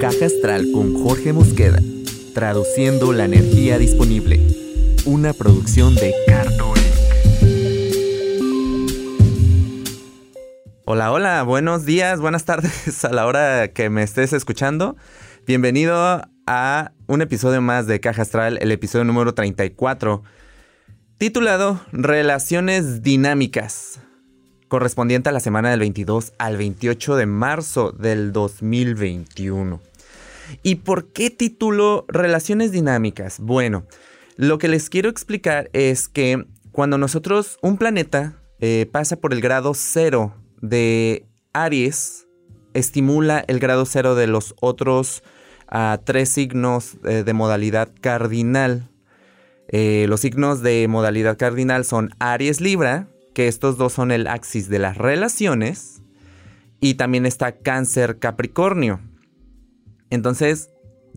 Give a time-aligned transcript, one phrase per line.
[0.00, 1.78] Caja Astral con Jorge Mosqueda,
[2.32, 4.40] traduciendo la energía disponible.
[5.04, 6.78] Una producción de Cartón.
[10.86, 14.96] Hola, hola, buenos días, buenas tardes a la hora que me estés escuchando.
[15.46, 20.22] Bienvenido a un episodio más de Caja Astral, el episodio número 34,
[21.18, 24.00] titulado Relaciones Dinámicas
[24.70, 29.89] correspondiente a la semana del 22 al 28 de marzo del 2021.
[30.62, 33.40] ¿Y por qué título Relaciones Dinámicas?
[33.40, 33.86] Bueno,
[34.36, 39.40] lo que les quiero explicar es que cuando nosotros, un planeta eh, pasa por el
[39.40, 42.26] grado cero de Aries,
[42.74, 45.22] estimula el grado cero de los otros
[45.68, 48.88] ah, tres signos eh, de modalidad cardinal.
[49.68, 54.68] Eh, los signos de modalidad cardinal son Aries Libra, que estos dos son el axis
[54.68, 56.02] de las relaciones,
[56.80, 59.00] y también está cáncer Capricornio.
[60.10, 60.70] Entonces,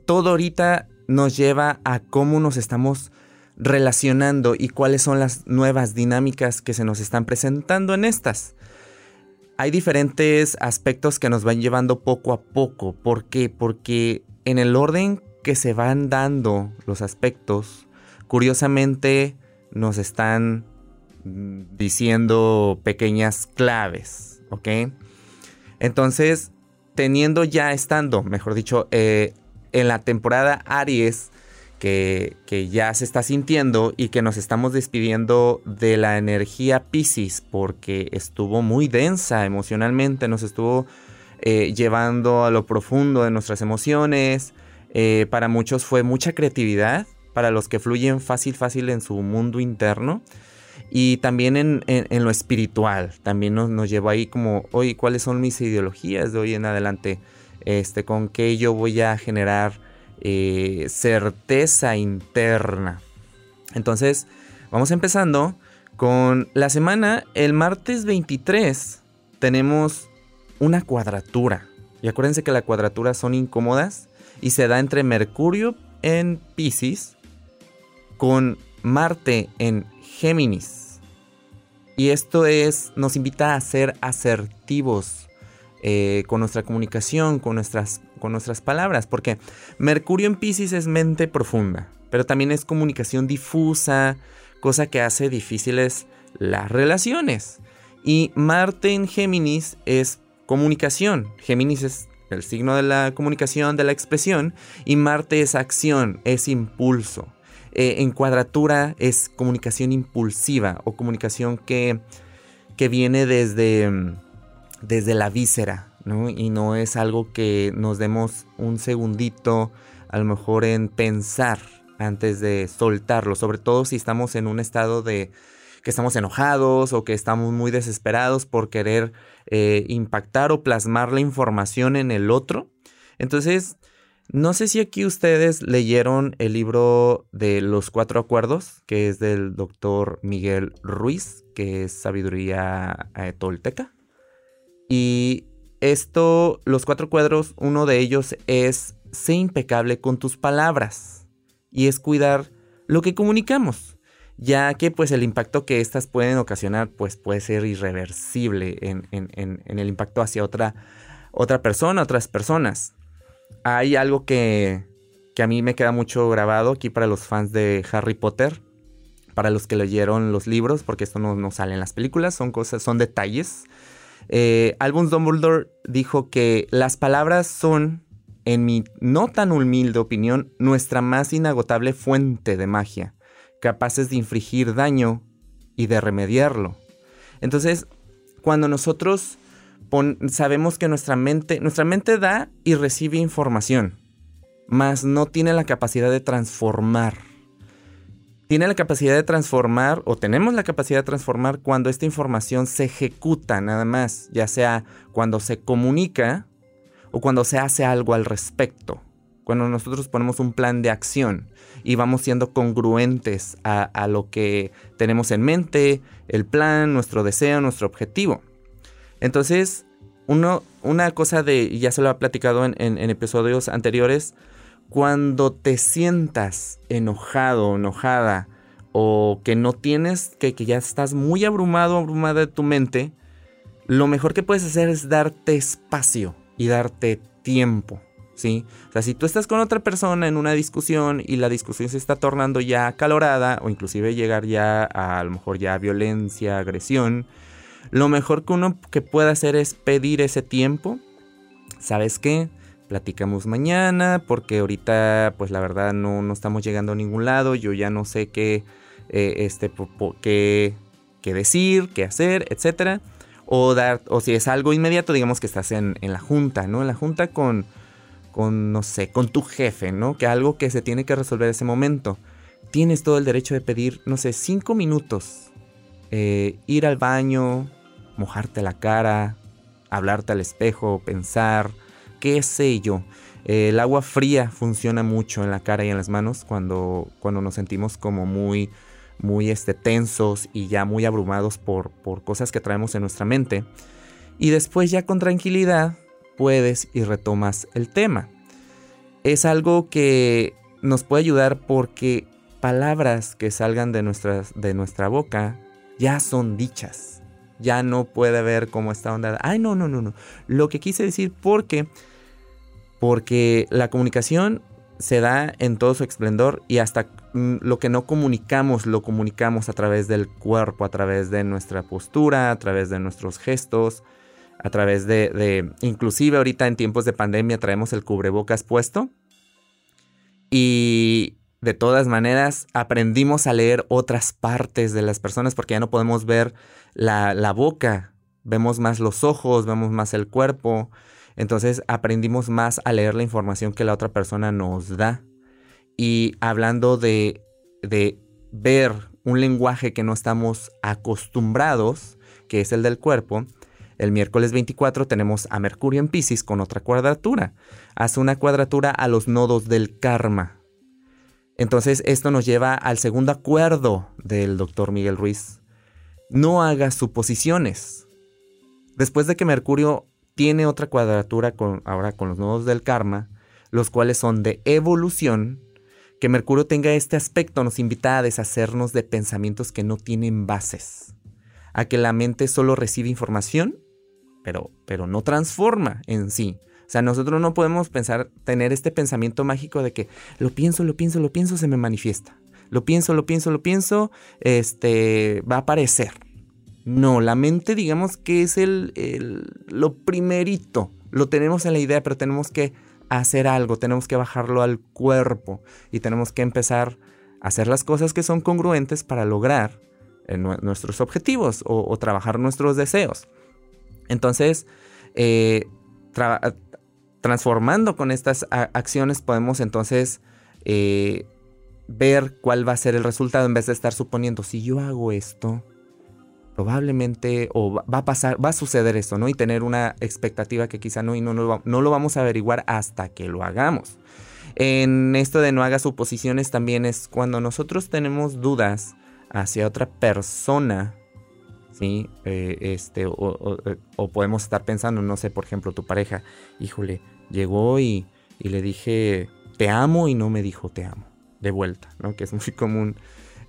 [0.06, 3.12] todo ahorita nos lleva a cómo nos estamos
[3.56, 8.56] relacionando y cuáles son las nuevas dinámicas que se nos están presentando en estas.
[9.58, 12.94] Hay diferentes aspectos que nos van llevando poco a poco.
[12.94, 13.50] ¿Por qué?
[13.50, 17.88] Porque en el orden que se van dando los aspectos,
[18.28, 19.38] curiosamente
[19.72, 20.66] nos están
[21.24, 24.68] diciendo pequeñas claves, ¿ok?
[25.80, 26.52] Entonces,
[26.96, 29.34] teniendo ya estando, mejor dicho, eh,
[29.72, 31.32] en la temporada Aries,
[31.84, 38.08] que, ya se está sintiendo y que nos estamos despidiendo de la energía Pisces porque
[38.14, 40.86] estuvo muy densa emocionalmente, nos estuvo
[41.42, 44.54] eh, llevando a lo profundo de nuestras emociones.
[44.94, 49.60] Eh, para muchos fue mucha creatividad, para los que fluyen fácil, fácil en su mundo
[49.60, 50.22] interno.
[50.90, 55.60] Y también en, lo espiritual, también nos, nos llevó ahí como, oye, ¿cuáles son mis
[55.60, 57.20] ideologías de hoy en adelante?
[57.66, 59.74] Este, ¿Con qué yo voy a generar
[60.22, 63.02] eh, certeza interna?
[63.74, 64.28] Entonces,
[64.70, 65.56] vamos empezando
[65.96, 69.02] con la semana, el martes 23
[69.40, 70.10] tenemos
[70.60, 71.68] una cuadratura.
[72.02, 74.10] Y acuérdense que las cuadraturas son incómodas
[74.42, 77.16] y se da entre Mercurio en Pisces
[78.18, 79.86] con Marte en
[80.18, 81.00] Géminis.
[81.96, 85.28] Y esto es, nos invita a ser asertivos
[85.82, 89.38] eh, con nuestra comunicación, con nuestras, con nuestras palabras, porque
[89.78, 94.18] Mercurio en Pisces es mente profunda, pero también es comunicación difusa,
[94.60, 96.08] cosa que hace difíciles
[96.38, 97.60] las relaciones.
[98.04, 101.28] Y Marte en Géminis es comunicación.
[101.38, 104.54] Géminis es el signo de la comunicación, de la expresión,
[104.86, 107.28] y Marte es acción, es impulso.
[107.76, 112.00] Eh, en cuadratura es comunicación impulsiva o comunicación que,
[112.78, 114.16] que viene desde, mm,
[114.84, 116.30] desde la víscera, ¿no?
[116.30, 119.72] Y no es algo que nos demos un segundito,
[120.08, 121.58] a lo mejor en pensar
[121.98, 125.32] antes de soltarlo, sobre todo si estamos en un estado de
[125.84, 129.14] que estamos enojados o que estamos muy desesperados por querer
[129.48, 132.70] eh, impactar o plasmar la información en el otro.
[133.18, 133.78] Entonces,
[134.32, 139.56] no sé si aquí ustedes leyeron el libro de los cuatro acuerdos, que es del
[139.56, 143.94] doctor Miguel Ruiz, que es sabiduría eh, tolteca.
[144.88, 145.48] Y
[145.82, 151.28] esto, los cuatro cuadros, uno de ellos es sé impecable con tus palabras
[151.70, 152.52] y es cuidar
[152.88, 153.98] lo que comunicamos,
[154.38, 159.80] ya que pues el impacto que éstas pueden ocasionar pues puede ser irreversible en, en
[159.80, 160.74] el impacto hacia otra,
[161.32, 162.96] otra persona, otras personas
[163.64, 164.86] hay algo que,
[165.42, 168.62] a mí me queda mucho grabado aquí para los fans de Harry Potter,
[169.34, 172.84] para los que leyeron los libros, porque esto no, sale en las películas, son cosas,
[172.84, 173.64] son detalles.
[174.30, 178.04] Eh, Albus Dumbledore dijo que las palabras son,
[178.46, 183.16] en mi no tan humilde opinión, nuestra más inagotable fuente de magia,
[183.62, 185.24] capaces de infligir daño
[185.76, 186.76] y de remediarlo.
[187.42, 187.88] Entonces,
[188.42, 189.38] cuando nosotros
[190.28, 194.00] sabemos que nuestra mente, nuestra mente da y recibe información,
[194.68, 197.18] mas no tiene la capacidad de transformar.
[198.48, 202.86] Tiene la capacidad de transformar o tenemos la capacidad de transformar cuando esta información se
[202.86, 206.48] ejecuta nada más, ya sea cuando se comunica
[207.12, 209.02] o cuando se hace algo al respecto.
[209.44, 211.50] Cuando nosotros ponemos un plan de acción
[211.84, 217.60] y vamos siendo congruentes a, a lo que tenemos en mente, el plan, nuestro deseo,
[217.60, 218.42] nuestro objetivo.
[219.24, 219.86] Entonces,
[220.28, 224.36] uno, una cosa de, ya se lo ha platicado en, episodios anteriores,
[224.90, 228.50] cuando te sientas enojado, enojada,
[228.92, 233.14] o que no tienes, que, que ya estás muy abrumado, abrumada de tu mente,
[233.88, 238.02] lo mejor que puedes hacer es darte espacio y darte tiempo.
[238.36, 238.66] ¿sí?
[238.90, 241.98] O sea, si tú estás con otra persona en una discusión y la discusión se
[241.98, 246.58] está tornando ya acalorada o inclusive llegar ya a, a lo mejor ya a violencia,
[246.58, 247.26] agresión,
[247.92, 251.00] lo mejor que uno que puede hacer es pedir ese tiempo.
[251.80, 252.50] ¿Sabes qué?
[252.88, 257.74] Platicamos mañana porque ahorita pues la verdad no, no estamos llegando a ningún lado, yo
[257.74, 258.64] ya no sé qué,
[259.10, 259.72] eh, este,
[260.22, 260.74] qué,
[261.22, 263.02] qué decir, qué hacer, etcétera.
[263.46, 266.82] O, dar, o si es algo inmediato, digamos que estás en, en la junta, ¿no?
[266.82, 267.66] En la junta con,
[268.32, 270.18] con, no sé, con tu jefe, ¿no?
[270.18, 272.18] Que algo que se tiene que resolver ese momento.
[272.72, 275.52] Tienes todo el derecho de pedir, no sé, cinco minutos.
[276.16, 277.72] Eh, ir al baño,
[278.18, 279.36] mojarte la cara,
[279.90, 281.72] hablarte al espejo, pensar,
[282.20, 283.04] qué sé yo.
[283.46, 287.56] el agua fría funciona mucho en la cara y en las manos cuando, cuando nos
[287.56, 288.70] sentimos como muy,
[289.18, 293.64] muy este, tensos y ya muy abrumados por, por cosas que traemos en nuestra mente.
[294.38, 295.98] Y después ya con tranquilidad
[296.38, 298.30] puedes y retomas el tema.
[299.24, 302.28] Es algo que nos puede ayudar porque
[302.60, 304.04] palabras que salgan de,
[304.54, 305.60] de nuestra boca
[306.00, 307.22] ya son dichas.
[307.60, 309.38] Ya no puede haber como esta onda.
[309.42, 310.14] Ay, no, no, no, no.
[310.48, 311.88] Lo que quise decir porque,
[313.00, 314.62] porque la comunicación
[315.00, 319.70] se da en todo su esplendor y hasta mm, lo que no comunicamos lo comunicamos
[319.70, 324.04] a través del cuerpo, a través de nuestra postura, a través de nuestros gestos,
[324.60, 329.10] a través de, inclusive ahorita en tiempos de pandemia traemos el cubrebocas puesto
[330.50, 335.90] y de todas maneras aprendimos a leer otras partes de las personas porque ya no
[335.90, 336.54] podemos ver
[336.94, 338.14] la, la boca,
[338.44, 340.92] vemos más los ojos, vemos más el cuerpo,
[341.38, 345.24] entonces aprendimos más a leer la información que la otra persona nos da.
[345.96, 347.42] Y hablando de,
[347.82, 348.20] de
[348.52, 348.92] ver
[349.24, 352.18] un lenguaje que no estamos acostumbrados,
[352.50, 353.46] que es el del cuerpo,
[353.98, 357.54] el miércoles 24 tenemos a Mercurio en Pisces con otra cuadratura.
[357.96, 360.63] Hace una cuadratura a los nodos del karma.
[361.58, 365.60] Entonces esto nos lleva al segundo acuerdo del doctor Miguel Ruiz.
[366.30, 368.08] No hagas suposiciones.
[368.96, 371.54] Después de que Mercurio tiene otra cuadratura
[371.86, 373.30] ahora con los nodos del karma,
[373.70, 375.62] los cuales son de evolución,
[376.20, 381.14] que Mercurio tenga este aspecto nos invita a deshacernos de pensamientos que no tienen bases,
[381.74, 383.84] a que la mente solo recibe información
[384.44, 386.60] pero, pero no transforma en sí.
[386.94, 390.08] O sea, nosotros no podemos pensar, tener este pensamiento mágico de que
[390.38, 392.38] lo pienso, lo pienso, lo pienso, se me manifiesta.
[392.70, 394.12] Lo pienso, lo pienso, lo pienso,
[394.42, 396.12] este, va a aparecer.
[396.86, 400.92] No, la mente digamos que es el, el, lo primerito.
[401.10, 402.74] Lo tenemos en la idea, pero tenemos que
[403.10, 407.00] hacer algo, tenemos que bajarlo al cuerpo y tenemos que empezar
[407.42, 409.80] a hacer las cosas que son congruentes para lograr
[410.28, 413.28] eh, nuestros objetivos o, trabajar nuestros deseos.
[414.10, 414.68] Entonces,
[415.16, 415.66] eh,
[417.24, 420.20] transformando con estas acciones podemos entonces
[420.66, 421.26] eh,
[421.88, 425.14] ver cuál va a ser el resultado en vez de estar suponiendo, si yo hago
[425.14, 425.64] esto,
[426.54, 429.30] probablemente o va a pasar, va a suceder esto, ¿no?
[429.30, 432.66] Y tener una expectativa que quizá no y no, no, no lo vamos a averiguar
[432.68, 433.98] hasta que lo hagamos.
[434.56, 438.96] En esto de no haga suposiciones también es cuando nosotros tenemos dudas
[439.30, 440.94] hacia otra persona
[441.74, 442.10] ¿sí?
[442.26, 446.24] Eh, este, eh, o, podemos estar pensando, no sé, por ejemplo, tu pareja,
[446.60, 448.06] híjole, llegó y,
[448.40, 451.06] le dije, te amo y no me dijo te amo,
[451.40, 452.16] de vuelta, ¿no?
[452.16, 452.96] Que es muy común.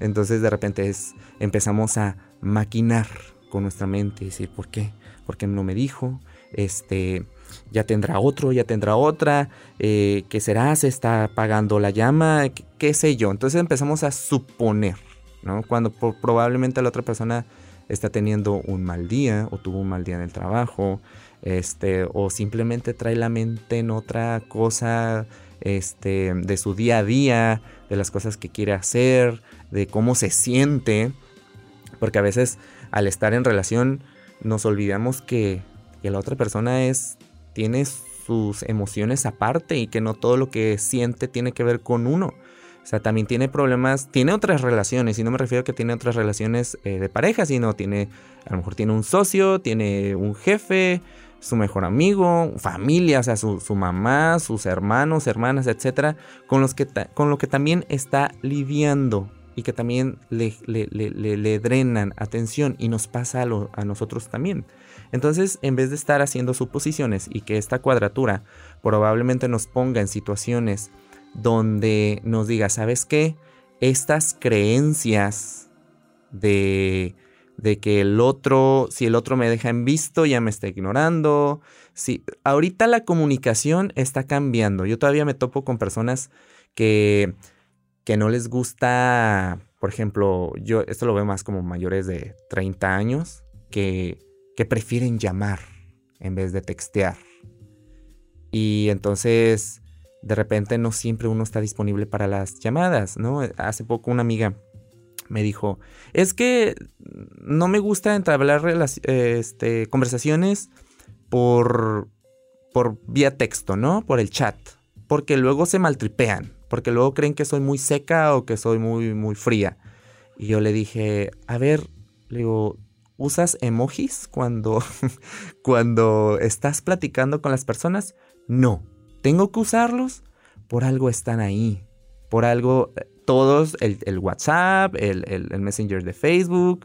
[0.01, 3.07] Entonces de repente es, empezamos a maquinar
[3.51, 4.93] con nuestra mente y decir, ¿por qué?
[5.27, 6.21] ¿Por qué no me dijo?
[6.53, 7.25] Este,
[7.71, 9.49] ya tendrá otro, ya tendrá otra,
[9.79, 10.75] eh, ¿qué será?
[10.77, 12.47] ¿Se está apagando la llama?
[12.79, 13.31] ¿Qué, sé yo?
[13.31, 14.97] Entonces empezamos a suponer,
[15.43, 15.63] ¿no?
[15.63, 17.47] Cuando probablemente la otra persona
[17.89, 21.01] está teniendo un mal día o tuvo un mal día en el trabajo,
[21.43, 25.27] este, o simplemente trae la mente en otra cosa
[25.61, 30.31] este, de su día a día, de las cosas que quiere hacer, de cómo se
[30.31, 31.13] siente,
[31.99, 32.59] porque a veces
[32.91, 34.03] al estar en relación
[34.43, 35.63] nos olvidamos que,
[36.03, 37.19] que la otra persona es,
[37.53, 42.07] tiene sus emociones aparte y que no todo lo que siente tiene que ver con
[42.07, 42.35] uno.
[42.85, 45.95] O sea, también tiene problemas, tiene otras relaciones, y no me refiero a que tiene
[45.95, 48.11] otras relaciones eh, de pareja, sino tiene,
[48.47, 51.01] a lo mejor tiene un socio, tiene un jefe,
[51.41, 56.87] su mejor amigo, familia, o sea, su, mamá, sus hermanos, hermanas, etcétera, con, los que
[57.15, 63.09] con lo que también está lidiando y que también le, le, drenan atención y nos
[63.09, 64.65] pasa a nosotros también.
[65.13, 68.43] Entonces, en vez de estar haciendo suposiciones y que esta cuadratura
[68.83, 70.91] probablemente nos ponga en situaciones
[71.35, 73.37] donde nos diga, ¿sabes qué?
[73.81, 75.71] Estas creencias
[76.31, 77.15] de,
[77.57, 81.61] de que el otro, si el otro me deja en visto, ya me está ignorando.
[81.93, 84.87] Sí, ahorita la comunicación está cambiando.
[84.87, 86.31] Yo todavía me topo con personas
[86.75, 87.35] que,
[88.05, 92.95] que no les gusta, por ejemplo, yo esto lo veo más como mayores de 30
[92.95, 94.19] años, que,
[94.57, 95.61] que prefieren llamar
[96.21, 97.17] en vez de textear.
[98.51, 99.83] Y entonces,
[100.25, 103.43] de repente no siempre uno está disponible para las llamadas, ¿no?
[103.59, 104.55] Hace poco una amiga
[105.29, 105.79] me dijo,
[106.13, 106.75] es que
[107.41, 108.63] no me gusta entablar
[109.05, 110.71] este, conversaciones
[111.29, 112.09] por,
[112.73, 114.05] por vía texto, ¿no?
[114.07, 114.57] Por el chat,
[115.09, 119.15] porque luego se maltripean, porque luego creen que soy muy seca o que soy muy,
[119.15, 119.77] muy fría.
[120.39, 121.89] Y yo le dije, a ver,
[122.29, 122.79] le digo,
[123.17, 124.83] ¿usas emojis cuando,
[125.63, 128.15] cuando estás platicando con las personas?
[128.49, 128.83] No,
[129.25, 130.23] tengo que usarlos,
[130.69, 131.83] por algo están ahí,
[132.29, 132.93] por algo
[133.25, 136.85] todos, el, WhatsApp, el, el, Messenger de Facebook,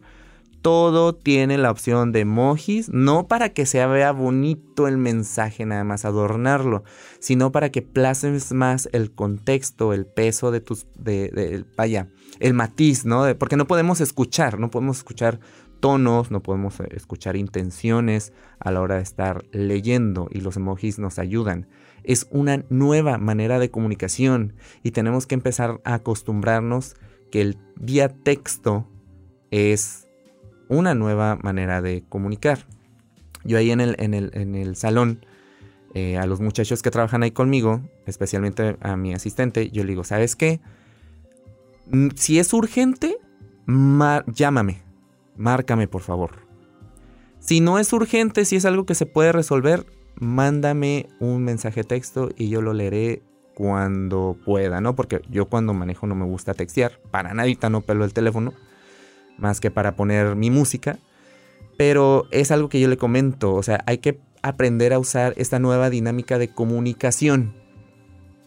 [0.62, 5.84] todo tiene la opción de emojis, no para que se vea bonito el mensaje, nada
[5.84, 6.86] más adornarlo,
[7.20, 12.08] sino para que plasmes más el contexto, el peso de tus, de, vaya,
[12.40, 13.26] el matiz, ¿no?
[13.38, 15.42] porque no podemos escuchar, no podemos escuchar
[15.82, 21.00] tonos, no podemos eh, escuchar intenciones a la hora de estar leyendo y los emojis
[21.00, 21.68] nos ayudan
[22.10, 26.96] es una nueva manera de comunicación y tenemos que empezar a acostumbrarnos
[27.32, 28.88] que el vía texto
[29.52, 30.08] es
[30.70, 32.66] una nueva manera de comunicar.
[33.44, 35.24] Yo ahí en el, en el, salón,
[35.94, 40.04] eh, a los muchachos que trabajan ahí conmigo, especialmente a mi asistente, yo le digo,
[40.04, 40.62] ¿sabes qué?
[41.92, 43.20] Mm, si es urgente,
[43.68, 44.82] llámame,
[45.38, 46.32] márcame por favor.
[47.38, 49.86] Si no es urgente, si es algo que se puede resolver,
[50.20, 53.22] mándame un mensaje texto y yo lo leeré
[53.54, 54.96] cuando pueda, ¿no?
[54.96, 58.54] Porque yo cuando manejo no me gusta textear, para nadita no pelo el teléfono,
[59.38, 60.98] más que para poner mi música,
[61.78, 65.60] pero es algo que yo le comento, o sea, hay que aprender a usar esta
[65.60, 67.54] nueva dinámica de comunicación,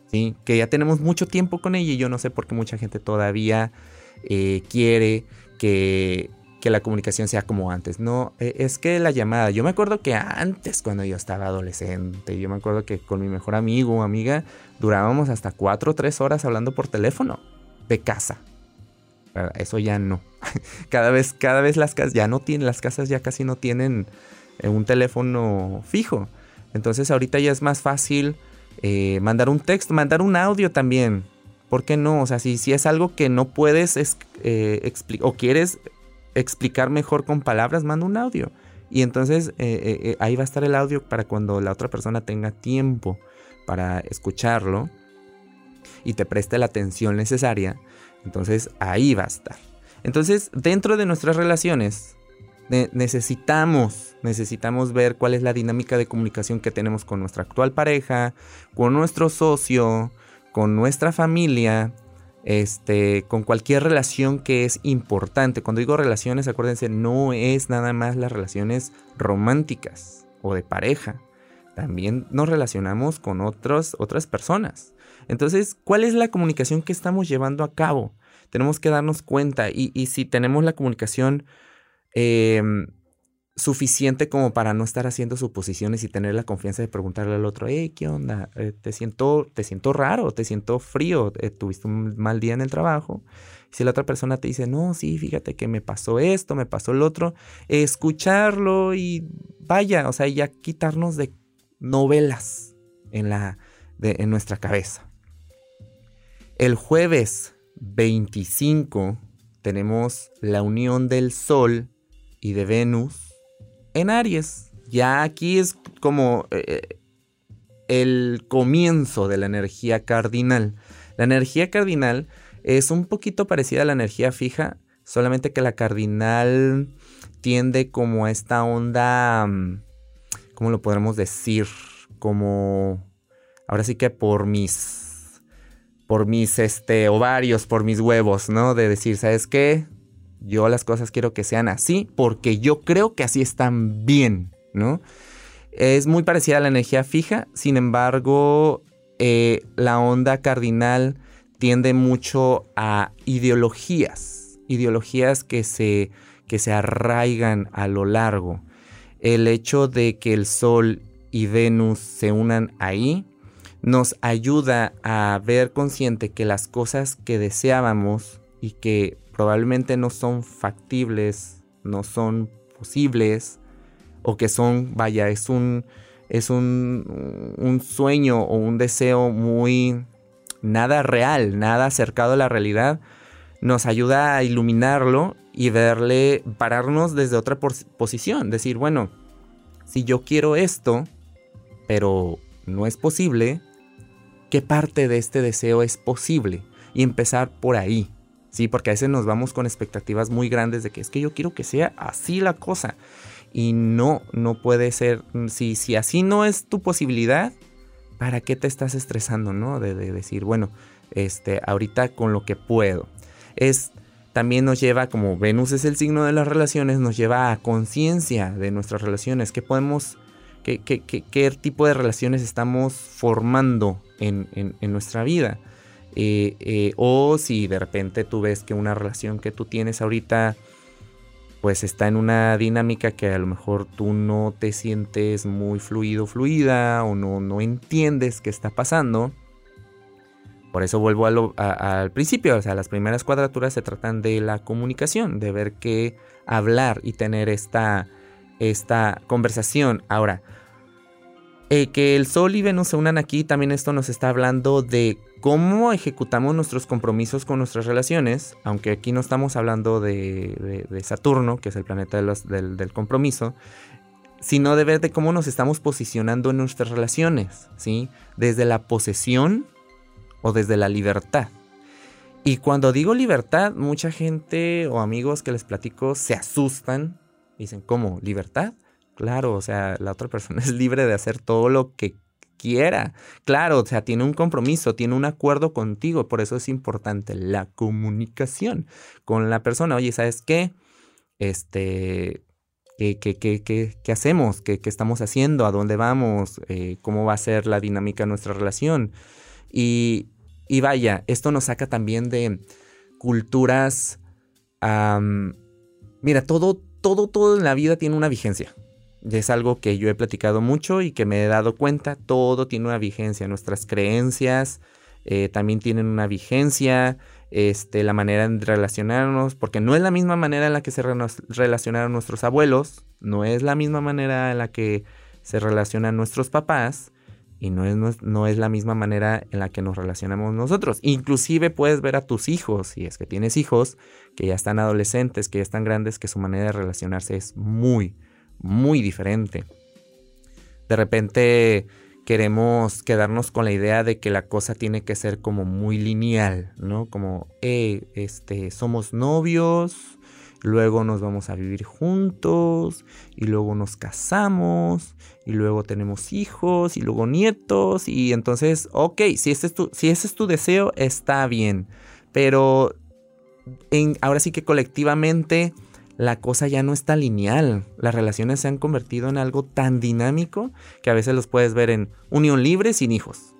[0.06, 0.34] ¿sí?
[0.44, 2.98] Que ya tenemos mucho tiempo con ella y yo no sé por qué mucha gente
[2.98, 3.72] todavía
[4.24, 5.24] eh, quiere
[5.58, 6.30] que
[6.62, 7.98] que la comunicación sea como antes.
[7.98, 12.38] No, e, es que la llamada, yo me acuerdo que antes cuando yo estaba adolescente,
[12.38, 14.44] yo me acuerdo que con mi mejor amigo o amiga
[14.78, 17.40] durábamos hasta cuatro o tres horas hablando por teléfono
[17.88, 18.38] de casa.
[19.56, 20.20] Eso ya no.
[20.88, 24.06] Cada vez, cada vez las casas ya no tienen, las casas ya casi no tienen
[24.60, 26.28] eh, un teléfono fijo.
[26.74, 28.36] Entonces ahorita ya es más fácil
[28.82, 31.24] eh, mandar un texto, mandar un audio también.
[31.68, 32.22] ¿Por qué no?
[32.22, 35.78] O sea, si, si es algo que no puedes eh, explicar o quieres
[36.34, 38.50] explicar mejor con palabras, manda un audio.
[38.90, 41.88] Y entonces eh, eh, eh, ahí va a estar el audio para cuando la otra
[41.88, 43.18] persona tenga tiempo
[43.66, 44.90] para escucharlo
[46.04, 47.80] y te preste la atención necesaria.
[48.24, 49.56] Entonces ahí va a estar.
[50.02, 52.16] Entonces dentro de nuestras relaciones
[52.68, 58.34] necesitamos, necesitamos ver cuál es la dinámica de comunicación que tenemos con nuestra actual pareja,
[58.74, 60.10] con nuestro socio,
[60.52, 61.92] con nuestra familia
[62.44, 65.62] este, con cualquier relación que es importante.
[65.62, 71.20] Cuando digo relaciones, acuérdense, no es nada más las relaciones románticas o de pareja.
[71.74, 74.94] También nos relacionamos con otras personas.
[75.28, 78.14] Entonces, ¿cuál es la comunicación que estamos llevando a cabo?
[78.50, 81.46] Tenemos que darnos cuenta y, y si tenemos la comunicación
[82.14, 82.62] eh,
[83.54, 87.66] suficiente como para no estar haciendo suposiciones y tener la confianza de preguntarle al otro,
[87.68, 88.50] hey, ¿qué onda?
[88.54, 92.62] Eh, te, siento, te siento raro, te siento frío, eh, tuviste un mal día en
[92.62, 93.22] el trabajo.
[93.70, 96.92] Si la otra persona te dice, no, sí, fíjate que me pasó esto, me pasó
[96.92, 97.34] el otro,
[97.68, 99.28] escucharlo y
[99.60, 101.32] vaya, o sea, ya quitarnos de
[101.78, 102.74] novelas
[103.10, 103.58] en, la,
[104.00, 105.10] en nuestra cabeza.
[106.58, 109.18] El jueves 25
[109.62, 111.88] tenemos la unión del Sol
[112.40, 113.31] y de Venus
[113.94, 114.70] en Aries.
[114.88, 116.98] Ya aquí es como eh,
[117.88, 120.74] el comienzo de la energía cardinal.
[121.16, 122.28] La energía cardinal
[122.62, 126.88] es un poquito parecida a la energía fija, solamente que la cardinal
[127.40, 129.82] tiende como a esta onda, mm,
[130.54, 131.66] ¿cómo lo podremos decir?
[132.18, 133.04] Como,
[133.66, 135.42] ahora sí que por mis,
[136.06, 138.74] por mis este, ovarios, por mis huevos, ¿no?
[138.74, 139.86] De decir, ¿sabes qué?
[140.44, 145.00] Yo las cosas quiero que sean así porque yo creo que así están bien, ¿no?
[145.72, 148.82] Es muy parecida a la energía fija, sin embargo,
[149.18, 151.16] eh, la onda cardinal
[151.58, 156.10] tiende mucho a ideologías, ideologías que se,
[156.46, 158.60] que se arraigan a lo largo.
[159.20, 163.24] El hecho de que el Sol y Venus se unan ahí
[163.82, 170.42] nos ayuda a ver consciente que las cosas que deseábamos y que probablemente no son
[170.42, 173.58] factibles no son posibles
[174.22, 175.84] o que son, vaya, es un,
[176.28, 180.04] es un, un sueño o un deseo muy
[180.62, 183.00] nada real, nada acercado a la realidad,
[183.60, 189.10] nos ayuda a iluminarlo y verle, pararnos desde otra posición, decir, bueno,
[189.84, 191.04] si yo quiero esto,
[191.88, 193.60] pero no es posible,
[194.50, 196.62] ¿qué parte de este deseo es posible?
[196.94, 198.08] Y empezar por ahí,
[198.52, 198.68] ¿sí?
[198.68, 201.52] Porque a veces nos vamos con expectativas muy grandes de que es que yo quiero
[201.52, 202.94] que sea así la cosa.
[203.52, 207.52] Y no, no puede ser, si, si así no es tu posibilidad,
[208.18, 209.80] ¿para qué te estás estresando, no?
[209.80, 210.70] De, de decir, bueno,
[211.10, 213.08] este, ahorita con lo que puedo.
[213.56, 213.90] Es
[214.32, 218.50] también nos lleva, como Venus es el signo de las relaciones, nos lleva a conciencia
[218.50, 220.16] de nuestras relaciones, qué podemos,
[220.62, 224.48] qué, qué, tipo de relaciones estamos formando en,
[224.80, 225.58] nuestra vida.
[226.14, 230.56] Eh, eh, o si de repente tú ves que una relación que tú tienes ahorita
[231.62, 236.26] pues está en una dinámica que a lo mejor tú no te sientes muy fluido,
[236.26, 239.32] fluida o no, no entiendes qué está pasando
[240.72, 245.38] por eso vuelvo al principio, o sea, las primeras cuadraturas se tratan de la comunicación,
[245.38, 246.16] de ver qué
[246.46, 248.08] hablar y tener esta,
[248.58, 250.02] esta conversación.
[250.08, 250.40] Ahora,
[251.68, 255.18] eh, que el Sol y Venus se unan aquí, también esto nos está hablando de
[255.42, 261.70] cómo ejecutamos nuestros compromisos con nuestras relaciones, aunque aquí no estamos hablando de, Saturno, que
[261.70, 263.52] es el planeta del, del, compromiso,
[264.40, 268.08] sino de ver de cómo nos estamos posicionando en nuestras relaciones, ¿sí?
[268.36, 269.66] Desde la posesión
[270.42, 271.48] o desde la libertad.
[272.44, 277.18] Y cuando digo libertad, mucha gente o amigos que les platico se asustan.
[277.58, 278.20] Dicen, ¿cómo?
[278.22, 278.74] ¿Libertad?
[279.16, 282.14] Claro, o sea, la otra persona es libre de hacer todo lo que
[282.62, 283.12] quiera.
[283.44, 286.28] Claro, o sea, tiene un compromiso, tiene un acuerdo contigo.
[286.28, 288.86] Por eso es importante la comunicación
[289.24, 289.96] con la persona.
[289.96, 290.72] Oye, ¿sabes qué?
[291.40, 292.44] Este,
[292.98, 294.62] ¿Qué, qué, qué, qué, hacemos?
[294.62, 295.66] ¿Qué, estamos haciendo?
[295.66, 296.60] ¿A dónde vamos?
[296.68, 299.10] Eh, ¿Cómo va a ser la dinámica de nuestra relación?
[299.68, 300.28] Y,
[300.68, 302.60] y vaya, esto nos saca también de
[303.18, 304.20] culturas...
[306.22, 308.72] mira, todo, todo, todo en la vida tiene una vigencia.
[309.28, 312.16] Es algo que yo he platicado mucho y que me he dado cuenta.
[312.16, 313.46] Todo tiene una vigencia.
[313.48, 314.80] Nuestras creencias
[315.24, 317.18] eh, también tienen una vigencia.
[317.50, 321.02] Este, la manera de relacionarnos, porque no es la misma manera en la que se
[321.02, 325.04] relacionaron nuestros abuelos, no es la misma manera en la que
[325.42, 327.12] se relacionan nuestros papás,
[327.62, 330.98] y no es, no es la misma manera en la que nos relacionamos nosotros.
[331.02, 333.98] Inclusive puedes ver a tus hijos, si es que tienes hijos,
[334.34, 338.16] que ya están adolescentes, que ya están grandes, que su manera de relacionarse es muy,
[338.62, 339.64] muy diferente.
[340.88, 341.86] De repente
[342.24, 346.72] queremos quedarnos con la idea de que la cosa tiene que ser como muy lineal,
[346.76, 347.06] ¿no?
[347.06, 350.18] Como, eh, este, somos novios,
[350.62, 357.00] luego nos vamos a vivir juntos y luego nos casamos y luego tenemos hijos y
[357.00, 361.46] luego nietos y entonces, ok, si ese es tu, si ese es tu deseo, está
[361.48, 361.88] bien,
[362.30, 362.94] pero
[364.20, 365.74] ahora sí que colectivamente
[366.16, 367.84] la cosa ya no está lineal.
[367.98, 370.70] Las relaciones se han convertido en algo tan dinámico
[371.02, 373.54] que a veces los puedes ver en unión libre sin hijos.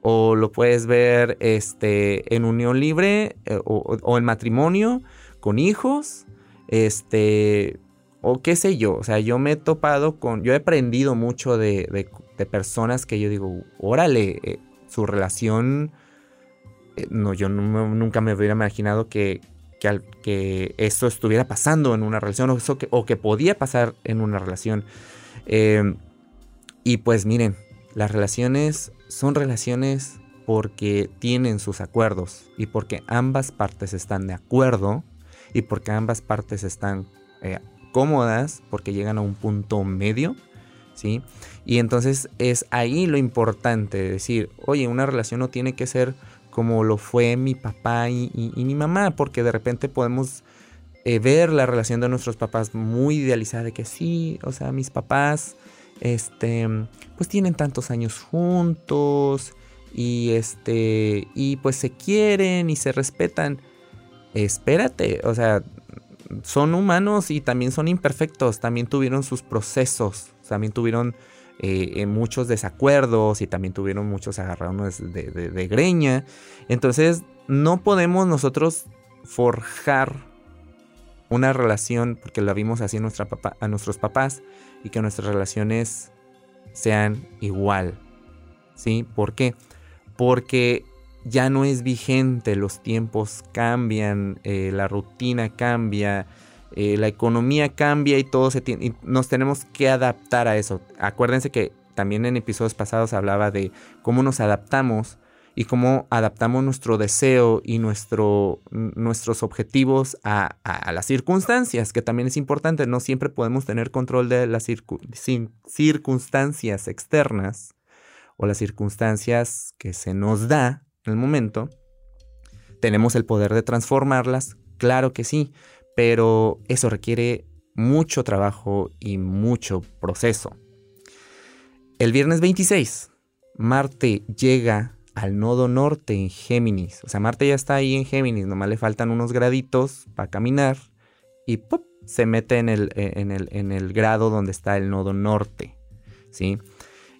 [0.00, 5.02] O lo puedes ver este, en unión libre eh, o, en matrimonio
[5.38, 6.26] con hijos,
[6.68, 7.78] este,
[8.20, 11.58] o qué sé yo, o sea, yo me he topado con, yo he aprendido mucho
[11.58, 11.88] de,
[12.36, 15.92] de, personas que yo digo, órale, eh, su relación,
[16.96, 19.40] eh, no, yo nunca me hubiera imaginado que,
[19.82, 22.50] que, que, eso estuviera pasando en una relación
[22.90, 24.84] o, que, podía pasar en una relación.
[25.46, 25.96] Em,
[26.84, 27.56] y pues miren,
[27.94, 35.02] las relaciones son relaciones porque tienen sus acuerdos y porque ambas partes están de acuerdo
[35.52, 37.06] y porque ambas partes están
[37.42, 37.58] eh,
[37.92, 40.36] cómodas, porque llegan a un punto medio,
[40.94, 41.22] ¿sí?
[41.64, 46.14] Y entonces es ahí lo importante, de decir, oye, una relación no tiene que ser
[46.52, 50.44] como lo fue mi papá y, mi mamá, porque de repente podemos
[51.04, 54.90] eh, ver la relación de nuestros papás muy idealizada, de que sí, o sea, mis
[54.90, 55.56] papás,
[56.00, 56.68] este,
[57.16, 59.54] pues tienen tantos años juntos
[59.94, 63.58] y este, y pues se quieren y se respetan.
[64.34, 65.62] Espérate, o sea,
[66.42, 71.14] son humanos y también son imperfectos, también tuvieron sus procesos, también tuvieron
[71.58, 76.24] eh, muchos desacuerdos y también tuvieron muchos agarrados de, de, greña.
[76.68, 78.84] Entonces, no podemos nosotros
[79.24, 80.14] forjar
[81.28, 84.42] una relación, porque la vimos así a nuestros papás,
[84.84, 86.10] y que nuestras relaciones
[86.72, 87.98] sean igual.
[88.74, 89.06] ¿Sí?
[89.14, 89.54] ¿Por qué?
[90.16, 90.84] Porque
[91.24, 96.26] ya no es vigente, los tiempos cambian, eh, la rutina cambia
[96.76, 100.80] eh, la economía cambia y todo se tiene, y nos tenemos que adaptar a eso.
[100.98, 103.70] Acuérdense que también en episodios pasados hablaba de
[104.02, 105.18] cómo nos adaptamos
[105.54, 110.56] y cómo adaptamos nuestro deseo y nuestro, nuestros objetivos a,
[110.92, 112.86] las circunstancias, que también es importante.
[112.86, 114.64] No siempre podemos tener control de las
[115.66, 117.74] circunstancias externas
[118.36, 121.68] o las circunstancias que se nos da en el momento.
[122.80, 124.56] ¿Tenemos el poder de transformarlas?
[124.78, 125.52] Claro que sí,
[125.96, 130.56] pero eso requiere mucho trabajo y mucho proceso.
[131.98, 133.10] El viernes 26,
[133.56, 137.04] Marte llega al nodo norte en Géminis.
[137.04, 140.76] O sea, Marte ya está ahí en Géminis, nomás le faltan unos graditos para caminar
[141.46, 141.84] y ¡pop!
[142.06, 145.76] se mete en el, en, el, en el, grado donde está el nodo norte.
[146.30, 146.58] ¿sí?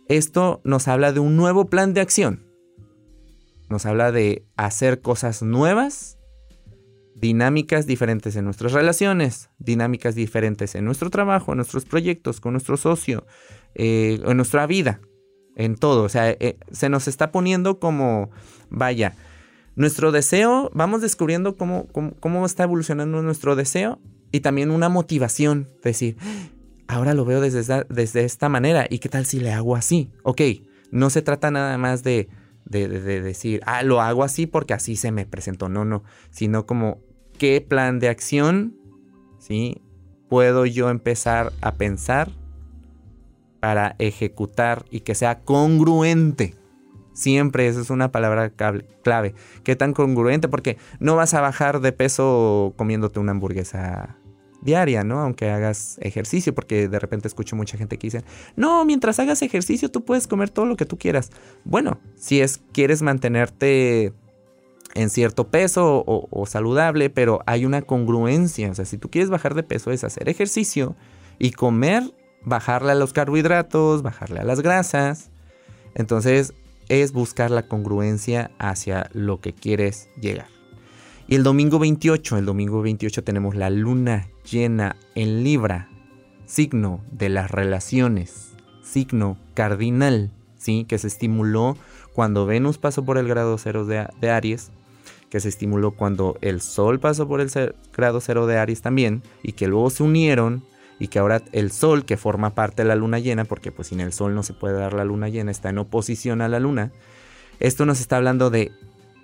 [0.08, 2.46] Esto nos habla de un nuevo plan de acción.
[3.68, 6.18] Nos habla de hacer cosas nuevas,
[7.22, 12.76] dinámicas diferentes en nuestras relaciones, dinámicas diferentes en nuestro trabajo, en nuestros proyectos, con nuestro
[12.76, 13.24] socio,
[13.76, 15.00] eh, en nuestra vida
[15.54, 16.02] en todo.
[16.02, 18.30] O sea, eh, se nos está poniendo como,
[18.70, 19.14] vaya,
[19.76, 21.86] nuestro deseo, vamos descubriendo cómo,
[22.18, 24.00] cómo, está evolucionando nuestro deseo
[24.32, 26.16] y también una motivación, decir,
[26.88, 30.10] ahora lo veo desde desde esta manera y qué tal si le hago así.
[30.24, 30.40] Ok,
[30.90, 32.28] no se trata nada más de,
[32.64, 37.11] de decir, ah, lo hago así porque así se me presentó, no, no, sino como
[37.42, 38.76] qué plan de acción,
[39.40, 39.82] ¿sí?
[40.28, 42.30] Puedo yo empezar a pensar
[43.58, 46.54] para ejecutar y que sea congruente.
[47.14, 48.52] Siempre esa es una palabra
[49.02, 49.34] clave.
[49.64, 50.46] ¿Qué tan congruente?
[50.46, 54.18] Porque no vas a bajar de peso comiéndote una hamburguesa
[54.60, 55.18] diaria, ¿no?
[55.18, 58.22] Aunque hagas ejercicio, porque de repente escucho mucha gente que dice,
[58.54, 61.32] no, mientras hagas ejercicio tú puedes comer todo lo que tú quieras.
[61.64, 64.12] Bueno, si es quieres mantenerte
[64.94, 68.70] en cierto peso o, saludable, pero hay una congruencia.
[68.70, 70.94] O sea, si tú quieres bajar de peso es hacer ejercicio
[71.38, 72.02] y comer
[72.44, 75.30] bajarle a los carbohidratos, bajarle a las grasas.
[75.94, 76.54] Entonces
[76.88, 80.48] es buscar la congruencia hacia lo que quieres llegar.
[81.28, 85.88] Y el domingo 28, el domingo 28 tenemos la luna llena en Libra,
[86.46, 88.52] signo de las relaciones,
[88.82, 90.84] signo cardinal, ¿sí?
[90.86, 91.76] que se estimuló
[92.12, 94.70] cuando Venus pasó por el grado cero de, de Aries,
[95.32, 97.50] que se estimuló cuando el Sol pasó por el
[97.96, 100.62] grado cero de Aries también, y que luego se unieron
[100.98, 104.00] y que ahora el Sol, que forma parte de la luna llena, porque pues sin
[104.00, 106.92] el Sol no se puede dar la luna llena, está en oposición a la luna,
[107.60, 108.72] esto nos está hablando de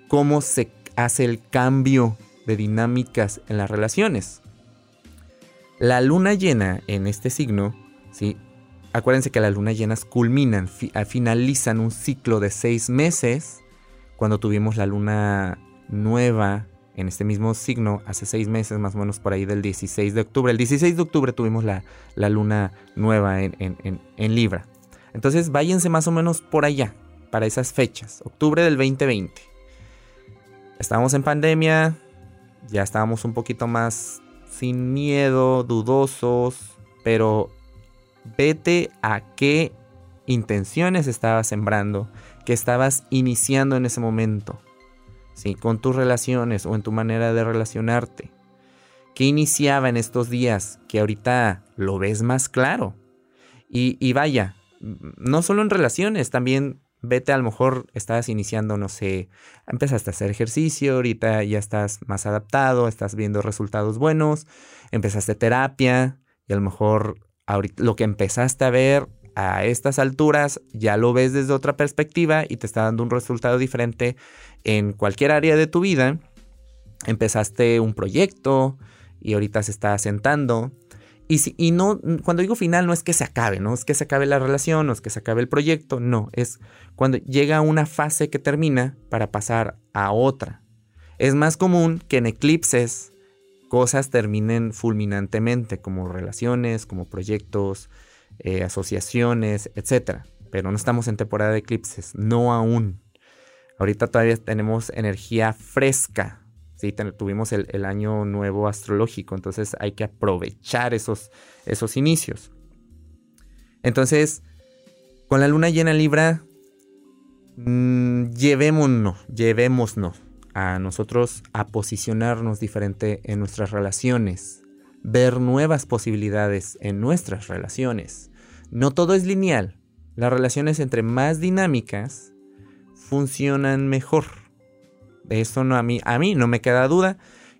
[0.07, 2.17] cómo se hace el cambio
[2.47, 4.41] de dinámicas en las relaciones.
[5.77, 7.75] La luna llena en este signo,
[8.11, 8.35] ¿sí?
[8.93, 13.59] acuérdense que las lunas llenas culminan, finalizan un ciclo de seis meses,
[14.15, 19.19] cuando tuvimos la luna nueva en este mismo signo hace seis meses, más o menos
[19.19, 20.51] por ahí del 16 de octubre.
[20.51, 21.83] El 16 de octubre tuvimos la,
[22.15, 24.65] luna nueva en, en, Libra.
[25.13, 26.93] Entonces váyanse más o menos por allá,
[27.31, 29.41] para esas fechas, octubre del 2020.
[30.77, 31.95] Estábamos en pandemia,
[32.67, 37.49] ya estábamos un poquito más sin miedo, dudosos, pero
[38.37, 39.71] vete a qué
[40.25, 42.09] intenciones estabas sembrando,
[42.45, 44.59] que estabas iniciando en ese momento
[45.59, 48.31] con tus relaciones o en tu manera de relacionarte.
[49.15, 52.95] ¿Qué iniciaba en estos días que ahorita lo ves más claro?
[53.69, 59.29] Y, vaya, no solo en relaciones, también vete a lo mejor estabas iniciando, no sé,
[59.67, 64.47] empezaste a hacer ejercicio, ahorita ya estás más adaptado, estás viendo resultados buenos,
[64.91, 70.61] empezaste terapia y a lo mejor ahorita, lo que empezaste a ver a estas alturas
[70.73, 74.15] ya lo ves desde otra perspectiva y te está dando un resultado diferente
[74.63, 76.19] en cualquier área de tu vida.
[77.05, 78.77] Empezaste un proyecto
[79.21, 80.71] y ahorita se está asentando.
[81.27, 83.93] Y, si, y no, cuando digo final no es que se acabe, no es que
[83.93, 86.59] se acabe la relación, no es que se acabe el proyecto, no, es
[86.95, 90.63] cuando llega una fase que termina para pasar a otra.
[91.19, 93.13] Es más común que en eclipses
[93.69, 97.89] cosas terminen fulminantemente, como relaciones, como proyectos,
[98.39, 100.23] eh, asociaciones, etc.
[100.51, 103.01] Pero no estamos en temporada de eclipses, no aún.
[103.77, 106.45] Ahorita todavía tenemos energía fresca.
[106.75, 106.93] ¿sí?
[107.17, 111.31] tuvimos el, año nuevo astrológico, entonces hay que aprovechar esos,
[111.65, 112.51] esos inicios.
[113.83, 114.43] Entonces,
[115.27, 116.43] con la luna llena Libra,
[117.57, 120.21] mmm, llevémonos, llevémonos
[120.53, 124.63] a nosotros a posicionarnos diferente en nuestras relaciones,
[125.03, 128.28] ver nuevas posibilidades en nuestras relaciones.
[128.71, 129.75] No todo es lineal.
[130.15, 132.33] Las relaciones entre más dinámicas
[132.93, 134.25] funcionan mejor.
[135.23, 137.17] De eso no a mí, a mí no me queda duda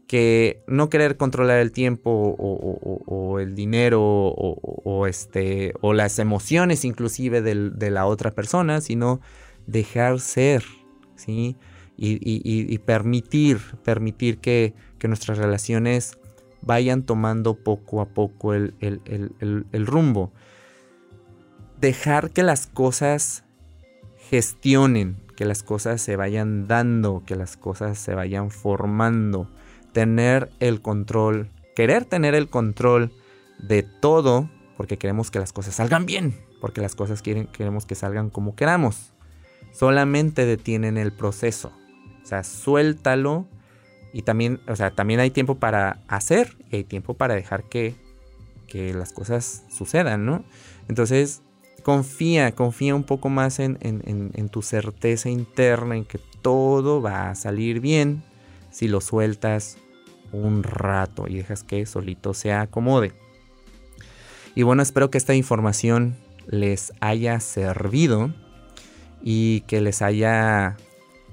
[0.08, 7.44] que no querer controlar el tiempo o, el dinero o, este, o las emociones inclusive
[7.44, 9.22] de la otra persona, sino
[9.68, 10.64] dejar ser,
[11.16, 11.56] ¿sí?
[11.96, 16.18] Y, permitir, permitir que, nuestras relaciones
[16.62, 20.34] vayan tomando poco a poco el, el rumbo.
[21.80, 23.44] Dejar que las cosas
[24.30, 29.50] gestionen, que las cosas se vayan dando, que las cosas se vayan formando
[29.94, 33.12] tener el control, querer tener el control
[33.58, 37.96] de todo, porque queremos que las cosas salgan bien, porque las cosas quieren, queremos que
[37.96, 39.14] salgan como queramos.
[39.72, 41.72] Solamente detienen el proceso.
[42.22, 43.48] O sea, suéltalo
[44.14, 47.96] y también, o sea, también hay tiempo para hacer y hay tiempo para dejar que,
[48.68, 50.44] que las cosas sucedan, ¿no?
[50.88, 51.42] Entonces,
[51.80, 57.80] confía, confía un poco más en, tu certeza interna, en que todo va a salir
[57.80, 58.24] bien
[58.72, 59.78] si lo sueltas
[60.32, 63.14] un rato y dejas que solito se acomode.
[64.56, 66.16] Y bueno, espero que esta información
[66.48, 68.34] les haya servido
[69.22, 70.78] y que les haya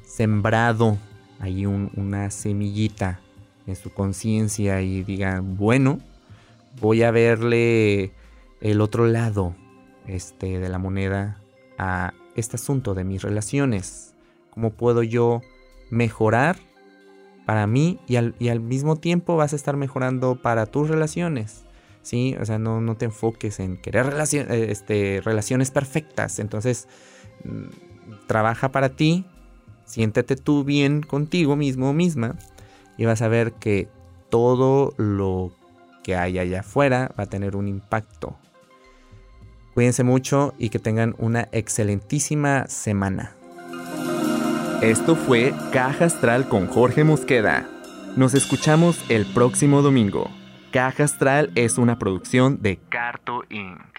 [0.04, 0.98] sembrado
[1.40, 3.20] ahí una semillita
[3.66, 5.98] en su conciencia y digan, bueno,
[6.80, 8.12] voy a verle
[8.60, 9.54] el otro lado
[10.06, 11.40] este, de la moneda
[11.78, 14.14] a este asunto de mis relaciones.
[14.50, 15.42] ¿Cómo puedo yo
[15.90, 16.56] mejorar
[17.46, 21.64] para mí y al, mismo tiempo vas a estar mejorando para tus relaciones.
[22.02, 22.36] ¿sí?
[22.40, 26.40] O sea, no, no te enfoques en querer eh, este, relaciones perfectas.
[26.40, 26.88] Entonces,
[27.44, 29.24] mm, trabaja para ti,
[29.84, 32.36] siéntete tú bien contigo mismo o misma
[32.98, 33.88] y vas a ver que
[34.28, 35.52] todo lo
[36.02, 38.36] que hay allá afuera va a tener un impacto.
[39.76, 43.36] Cuídense mucho y que tengan una excelentísima semana.
[44.80, 47.68] Esto fue Caja Astral con Jorge Mosqueda.
[48.16, 50.30] Nos escuchamos el próximo domingo.
[50.72, 53.95] Caja Astral es una producción de Carto Inc.